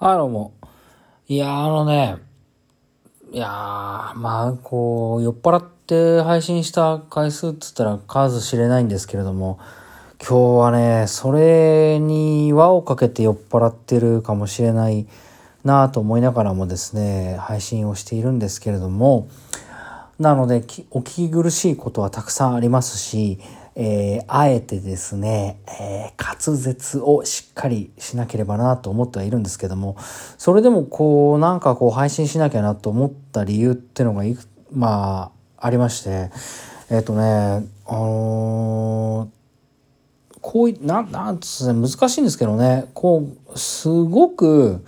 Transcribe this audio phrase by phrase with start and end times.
[0.00, 0.52] はい、どうも。
[1.26, 2.18] いやー、あのね、
[3.32, 9.58] いやー、まあ、こう、酔っ払って配信した回数っつったら数知れないんですけれども、
[10.20, 15.08] 今日はね、それに輪をかけて酔っ払ってるかもしれない
[15.64, 19.26] なと思いながらもですね、配信をしているんですけれども、
[20.18, 23.38] なので、お聞き苦しいことはたくさんありますし、
[23.76, 29.96] えー、あえてですね、えー、滑舌をしっかりしなければなと思ってはいるんですけども、
[30.36, 36.30] それでもこう、なんかこう配信しなきゃなと思った理由ってのがいく、まあ、ありまして、
[36.90, 39.30] えっ、ー、とね、あの、
[40.40, 44.84] こうい、な、なんつう難しいんですけどね、こう、すごく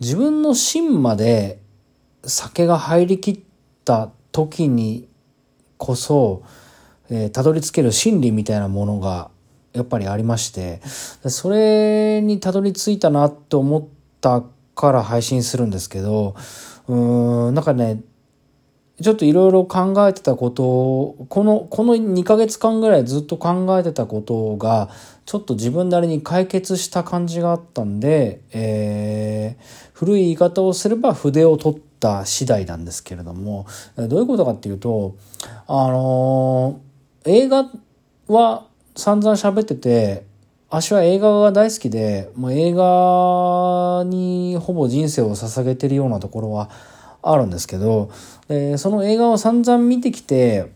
[0.00, 1.58] 自分の芯まで
[2.24, 3.40] 酒が入りきっ
[3.84, 5.08] た時に
[5.76, 6.42] こそ、
[7.10, 9.30] えー、たどり着ける真理みたいなものが
[9.72, 10.80] やっぱりありまして
[11.28, 13.84] それにたどり着いたなって思っ
[14.20, 14.42] た
[14.74, 16.34] から配信するんですけど
[16.88, 18.00] うーんなんかね
[19.00, 24.90] ちょっといろいろ考えてたことをこのこの2ヶ月間ぐらいずっと考えてたことが
[25.24, 35.16] ちょっと自分なりに解決した感じがあったんで、えー、古い言い方をすれば筆を取ってた次第なんですけれどもどういうことかっていうと
[35.66, 36.90] あのー
[37.26, 37.70] 映画
[38.28, 40.24] は散々喋ってて、
[40.70, 46.70] 私は映画が大好きで、もう映画にほぼ人生を捧げてるようなところは
[47.22, 48.10] あるんですけど、
[48.48, 50.72] でその映画を散々見てきて、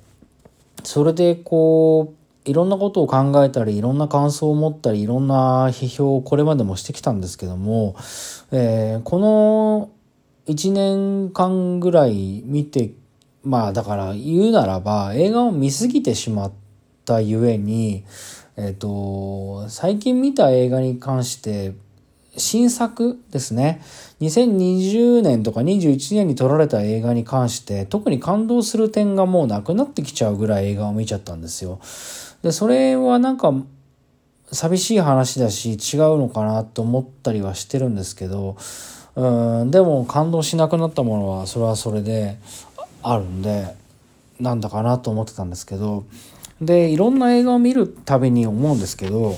[0.83, 7.97] それでこう、いろんなことを考えたり、いろんな感想を持ったり、いろんな批評をこれまでもしてきたんですけども、
[8.53, 9.91] えー、この
[10.47, 12.93] 1年間ぐらい見て
[13.45, 16.53] まあだから言うならば映画を見すぎてしまっ
[17.05, 18.05] たゆえに、
[18.57, 21.75] えっ、と、最近見た映画に関して
[22.37, 23.83] 新作ですね。
[24.21, 31.81] 2020年とか21年に撮られた映画に関して特に感動する点がもうなくなってきちゃうぐらい映画を見ちゃったんですよ。
[32.43, 33.53] で、それはなんか
[34.51, 38.57] 寂しい話だし違うのかなと思ったりはしてるんですけど、
[39.17, 42.37] うん、でも感動しなくなったものはそれはそれで、
[43.03, 43.77] あるんで
[44.41, 46.07] なんだかなと思ってたんですけど
[46.61, 49.37] でいろんな映画を見るたびに思うんですけど、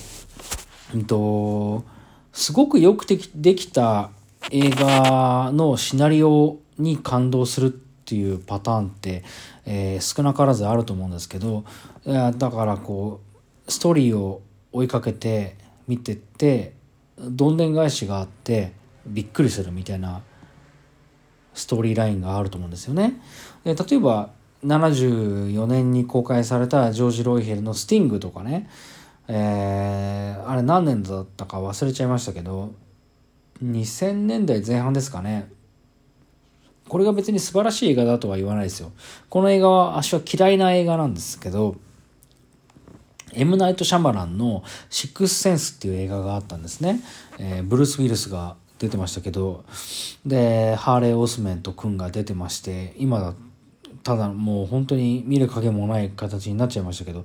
[0.94, 1.84] うんと、
[2.32, 4.10] すごくよくできた
[4.52, 9.24] 映画のシナリオに感動するっていうパターンって、
[9.64, 11.64] えー、少なからずあると思うんですけど
[12.04, 13.20] だからこ
[13.66, 15.56] うストーリーを追いかけて
[15.88, 16.74] 見てって
[17.18, 18.72] どんでん返しがあって
[19.06, 20.22] びっくりするみたいな
[21.54, 23.20] ストーリーラインがあると思うんですよね。
[23.64, 24.30] で例えば
[24.64, 28.68] 74年に公開されたジョージ・ロイヘルの「スティング」とかね、
[29.28, 32.72] えー、あれ何年だったか忘れちゃいましたけど
[33.62, 35.50] 2000年代前半ですかね。
[36.88, 38.92] これが別に素晴らしい映画だとは言わないですよ。
[39.28, 41.76] この映画は私は嫌いな映画なんですけど
[43.32, 47.00] エム・ナイト・シャマランの「シックス・センス」っていう映画があったんですね、
[47.38, 49.64] えー、ブルース・ウィルスが出てましたけど
[50.24, 53.34] でハーレー・オスメンと君が出てまして今だ
[54.02, 57.24] ただもう本当に見る影もない形になっちゃいましたけど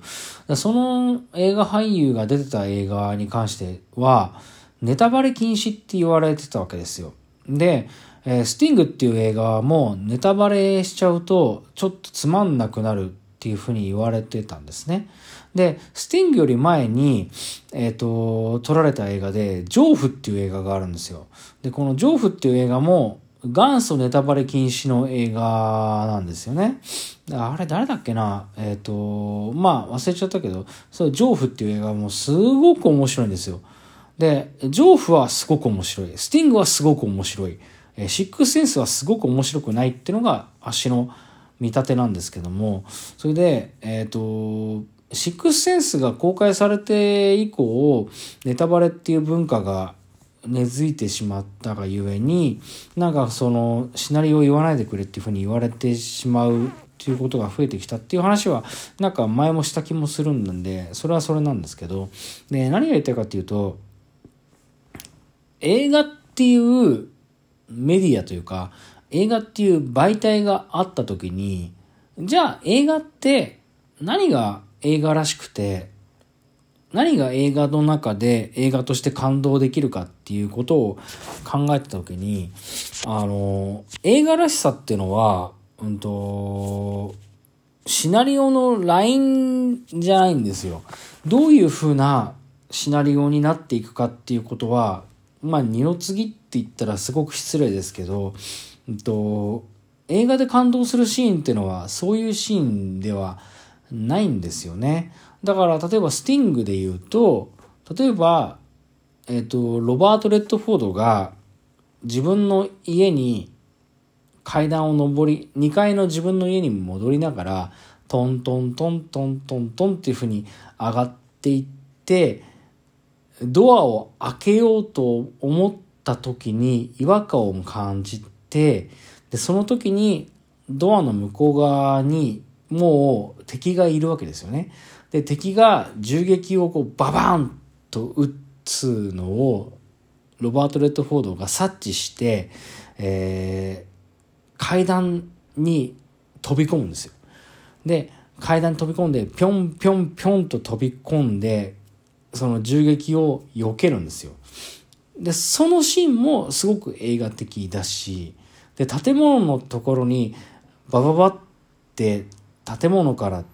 [0.56, 4.40] その映画俳優が出てた映画に関しては
[4.80, 7.14] ネタバレ禁止って言われてたわけですよ
[7.48, 7.88] で、
[8.24, 15.08] えー、スティングっていう映画もネタバレしちゃうとちょっとつまんなくなるっていうふうに言われてたんですね。
[15.54, 17.30] で、スティングより前に、
[17.72, 21.26] えっ、ー、と、撮られた映画で、ジョーフっていう映画があるんですよ。
[21.62, 26.80] で、このジョーフっていう映画も、元祖ネタバレ禁止の映画なんですよね。
[27.32, 28.46] あれ誰だっけな？
[28.56, 33.60] えっ、ー、と、まあ忘れちゃったけど、そジョーフっていう映画もすごく面白いんですよ。
[34.16, 36.12] で、ジョーフはすごく面白い。
[36.16, 37.58] スティングはすごく面白い。
[37.96, 41.10] えシックスセンスはすごく面白くないっていうのが足の
[41.58, 42.84] 見立てなんですけども、
[43.18, 48.08] それで、えっ、ー、と、シックスセンスが公開されて以降、
[48.44, 49.94] ネタバレっていう文化が
[50.46, 52.60] 根付いてしまったがゆえに、
[52.96, 58.64] なんかそのシナリオを言わないでくれっていうふうに言われてしまうっていうことが増えてきたっていう話は、
[58.98, 62.08] なんか前もした気もするんで、それはそれなんですけど、
[62.50, 63.78] で、何が言いたいかっていうと、
[65.60, 66.04] 映画っ
[66.34, 67.06] ていう
[67.68, 68.72] メディアというか、
[69.10, 71.72] 映画っていう媒体があった時に、
[72.18, 73.60] じゃあ映画って
[74.00, 75.90] 何が映画らしくて、
[76.92, 80.98] 何が映画の中で映画として感動できるかっていうことを
[81.44, 82.50] 考えてた時に、
[83.06, 87.14] あの、映画らしさっていうのは、うんと、
[87.86, 90.82] シナリオのラインじゃないんですよ。
[91.26, 92.34] どういう風な
[92.70, 95.04] シナリオになっていくかっていうことは、
[95.42, 98.34] まあ二の次って言ったらすごく失礼ですけど、
[98.88, 99.64] うんと、
[100.08, 103.38] 映画で感動するシーンっていうのはそういうシーンでは
[103.92, 105.12] ないんですよね。
[105.44, 107.50] だから例えばスティングで言うと、
[107.96, 108.58] 例えば、
[109.28, 111.32] えっ、ー、と、ロバート・レッドフォードが
[112.02, 113.52] 自分の家に
[114.44, 117.72] 階段を上り、2階の自分の家に戻りながら、
[118.08, 120.46] トントントントントントンっていうふうに
[120.78, 121.64] 上がっていっ
[122.04, 122.42] て、
[123.42, 125.74] ドアを開けようと思っ
[126.04, 128.90] た時に違和感を感じて、
[129.30, 130.30] で、その時に
[130.68, 132.42] ドアの向こう側に
[132.72, 134.72] もう敵がいるわけですよね。
[135.10, 137.60] で、敵が銃撃をこうババン
[137.90, 138.34] と撃
[138.64, 139.78] つのを
[140.40, 142.50] ロバート・レッドフォードが察知して、
[142.98, 145.96] えー、階段に
[146.40, 147.12] 飛び込むんですよ。
[147.84, 148.10] で、
[148.40, 151.74] 階段に飛び込んで、ぴょんぴょんぴょんと飛び込んで、
[152.32, 154.32] その銃撃を避けるんですよ。
[155.18, 158.34] で、そのシーンもすごく映画的だし、
[158.76, 160.34] で、建物のところに
[160.88, 161.36] バババっ
[161.94, 162.24] て
[162.64, 163.44] 建物から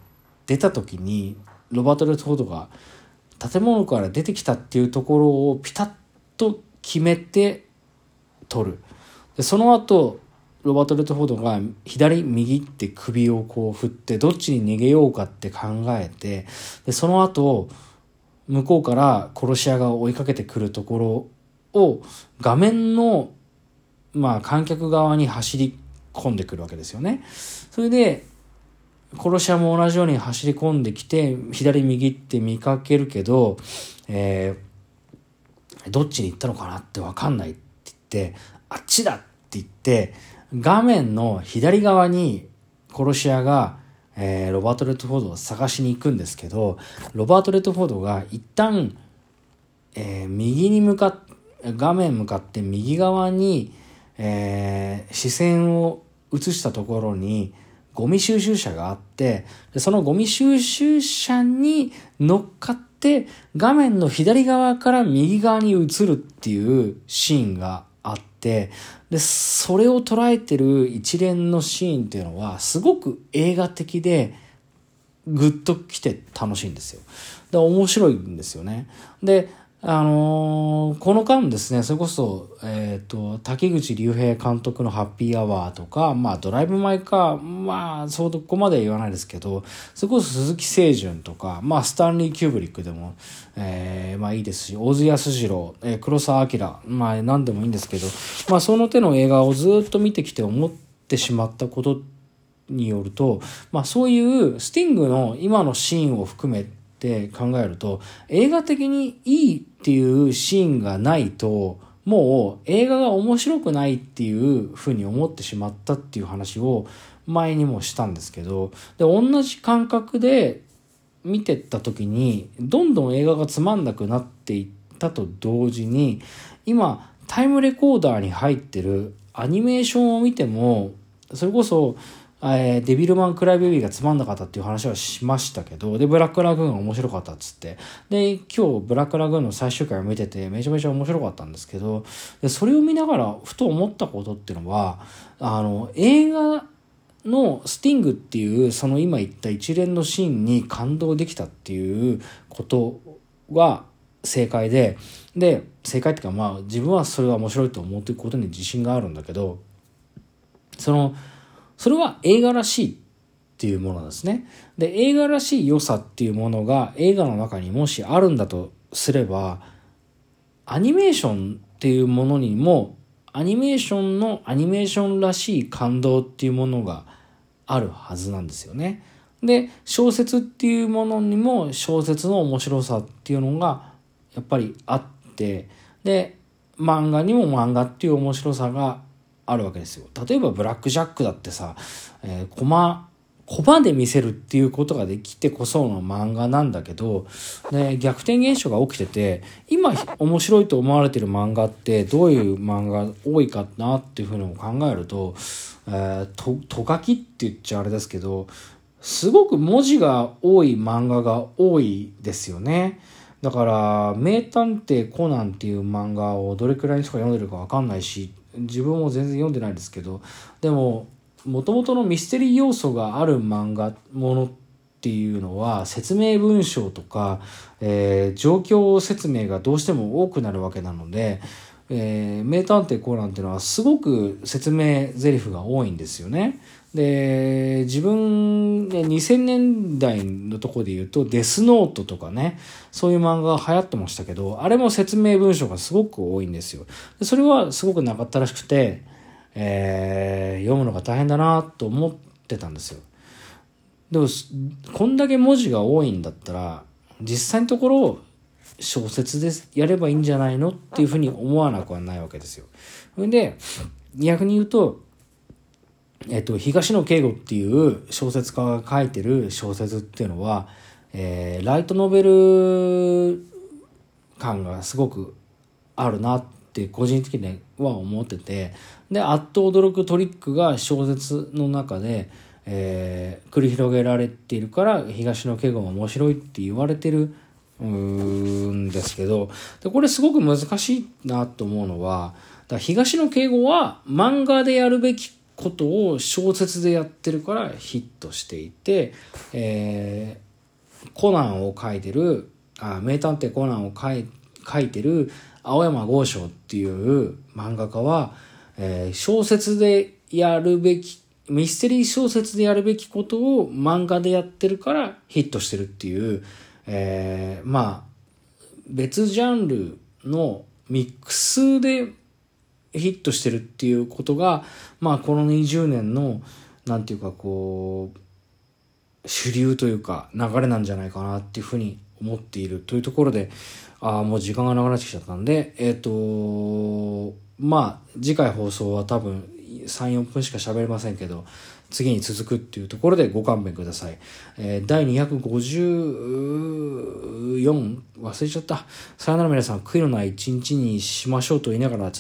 [0.47, 1.37] 出た時に、
[1.71, 2.69] ロバート・レッドフォードが
[3.39, 5.91] 建物から出てきたっていうところをピタッ
[6.37, 7.67] と決めて
[8.49, 8.79] 撮る。
[9.37, 10.21] で、その後、
[10.63, 16.47] ロバート・レッドフォードが左右って首をこう振ってどっちに逃げようかって考えて
[16.85, 17.69] でその後
[18.49, 21.29] 向こうから殺し屋が追いかけてくるとこ
[21.73, 22.03] ろを
[22.41, 23.31] 画面の
[24.13, 25.79] まあ観客側に走り
[26.13, 27.23] 込んでくるわけですよね。
[27.71, 28.27] それで
[29.17, 33.57] 殺し屋も同じように走り込んできて左右って見かけるけど、
[34.09, 38.37] えー、どっちに行ったのかなって分かんないって言って
[38.69, 40.15] あっちだって言って
[40.55, 42.49] 画面の左側に
[42.95, 43.79] 殺し屋が、
[44.17, 46.79] えー、ロバート・レッドフォードを探しに行くんですけど、
[47.15, 48.97] ロバート・レッドフォードが一旦、
[49.95, 51.19] えー、右に向かっ、
[51.77, 53.75] 画面向かって右側に、
[54.17, 56.03] えー、視線を
[56.33, 57.53] 移したところに、
[57.99, 68.71] ゴミ収集車があって、でそのゴミ収集車に乗っかって、画面の左側から右側に移るっていうシーンがあって、
[69.11, 74.33] で、それを捉えてる一連のシーンっていうのは、すごく映画的で、
[75.27, 77.01] グッと来て楽しいんですよ。
[77.51, 78.87] で、面白いんですよね。
[79.25, 79.49] で、
[79.81, 89.63] あのー、この間ですね、それこそ、えっ、ー、と、滝口隆平監督のハッピーアワーとか、まあ、ドライブ・マイ・カー、まあ、そうどこまで言わないですけど、
[89.95, 93.15] それこそ鈴木清純とか、まあ、スタンリー・キューブリックでも、
[93.55, 98.09] えー、まあいいですし、小津安二郎、えー、黒澤明、まあ、何でもいいんですけど、
[98.49, 100.71] まあ、その手の映画をずっと見てきて思っ
[101.07, 102.01] てしまったこと
[102.69, 103.41] によると、
[103.71, 106.67] まあ、そういうスティングの今のシーンを含め
[106.99, 116.87] って考えると、映画的にいいっていうシーンがないと、もう映画が面白くないっていうふうに思ってしまったっていう話を
[117.27, 120.63] 前にもしたんですけど、で、同じ感覚で
[121.23, 126.21] 見てった時に、どんどん映画がつまんなくなっていったと同時に、
[126.67, 130.93] 今、タイムレコーダーに入ってるアニメーションを見ても、
[131.33, 131.97] それこそ
[132.41, 137.79] えー、デビルマン・クライベビーがつまんなかったっていう話はしましたけど、で、ブラックラグーンが面白かったっつって、
[138.11, 142.05] で、今日ブラックラグーンの最終回を見てて、めちゃめちゃ面白かったんですけど、
[142.41, 145.01] で、それを見ながらふと思ったことっていうのは、
[145.41, 146.65] あの、映画
[147.25, 153.01] のスティングっていう、その今言った一連のシーンに感動できたっていうこと
[153.51, 153.85] は
[154.23, 154.97] 正解で、
[155.37, 159.59] で、正解っていうかまあ自分はそれが面白いと思っていくことに自信があるんだけど、
[160.79, 161.15] その、
[161.79, 162.97] それは映画らしいっ
[163.57, 164.47] ていうものなんですね。
[164.77, 169.61] で、映画らしい良さっていうものが映画の中にもしあるんだとすれば、
[170.67, 172.99] アニメーションっていうものにも、
[173.33, 177.07] アニメーションのアニメーションらしい感動っていうものが
[177.67, 179.05] あるはずなんですよね。
[179.41, 183.93] で、小説っていうものにも小説の面白さっていうのが
[184.35, 185.03] やっぱりあっ
[185.37, 185.69] て、
[186.03, 186.39] で、
[186.77, 189.01] 漫画にも漫画っていう面白さが
[189.51, 190.07] あるわけですよ。
[190.29, 191.75] 例えばブラックジャックだってさ、
[192.23, 193.09] えー、コマ、
[193.47, 197.27] コマで見せるっていうことができてこその漫画なんだけど、
[197.71, 205.35] で、逆転現象が起きてて、今面白いと思われてる漫画ってどういう漫画多いかなっていうふうに考えると、
[205.87, 208.49] えー、と、とがきって言っちゃあれですけど、
[209.01, 213.01] すごく文字が多い漫画が多いですよね。
[213.41, 220.21] だから、名探偵コナンっていう漫画をどれくらいの人が読んでるかわかんないし、自分も全然読んでないですけど
[220.61, 221.07] でも
[221.45, 224.51] もともとのミステリー要素がある漫画ものっ
[225.01, 227.41] ていうのは説明文章とか、
[227.81, 231.41] えー、状況説明がどうしても多くなるわけなので
[231.91, 236.61] えー、名探偵コナンっていうのはすごく説明台詞が多いんですよね。
[236.95, 242.59] で、自分で2000年代のとこで言うとデスノートとかね、
[242.93, 246.87] そういう漫画が流行ってましたけど、あれも説明文章がすごく多いんですよ。
[247.23, 249.03] それはすごくなかったらしくて、
[249.55, 252.15] えー、読むのが大変だなと思っ
[252.47, 253.01] てたんですよ。
[254.11, 254.27] でも、
[254.95, 256.85] こんだけ文字が多いんだったら、
[257.21, 258.19] 実際のところ
[258.81, 262.65] 小説でやればいいんじゃないのっていうふうに思わなくはないわけですよ。
[263.15, 263.59] それで、
[264.17, 265.01] 逆に言うと、
[266.29, 270.69] えっと、東野圭吾っていう小説家が書いてる小説っていうのは、
[271.13, 273.45] えー、ライトノベル
[274.39, 275.35] 感がすごく
[275.97, 278.75] あるなって個人的には思ってて、
[279.11, 282.31] で、あっと驚くトリックが小説の中で、
[282.71, 287.35] えー、繰り広げられているから東野圭吾が面白いって言われてる
[287.83, 289.51] んですけど
[289.83, 292.35] でこれすごく難しいなと思うのは
[292.67, 299.13] だ東野圭吾は漫画でやるべきことを小説でやってるからヒットしていて、
[299.53, 302.49] えー、コナンを書いてる
[302.79, 304.25] あ名探偵コナンを書い
[304.73, 305.33] 書いてる
[305.65, 308.35] 青山剛昌っていう漫画家は、
[308.79, 316.45] えー、小説でやるべきミステリー小説でやるべきことを漫画でやってるからヒットしてるっていう、
[316.87, 318.09] えー、まあ、
[318.89, 322.13] 別ジャンルのミックスで
[322.99, 324.65] ヒットしてるっていうことが、
[325.01, 326.43] まあ、この20年の、
[326.87, 333.51] なんていうかこう、主流というか流れなんじゃないかなっていうふうに思っているというところで、
[334.01, 339.45] ああ、もう時間がなくなってきちゃったんで、えっ、ー、と、まあ、次回放送は多分
[339.87, 341.45] 3、4分しか喋れませんけど、
[341.91, 344.19] 次に続くっていうところでご勘弁ください。
[344.59, 348.85] えー、第254忘れちゃった。
[349.17, 352.13] さよなら皆さん、悔いのない一日にしましょうと言いながら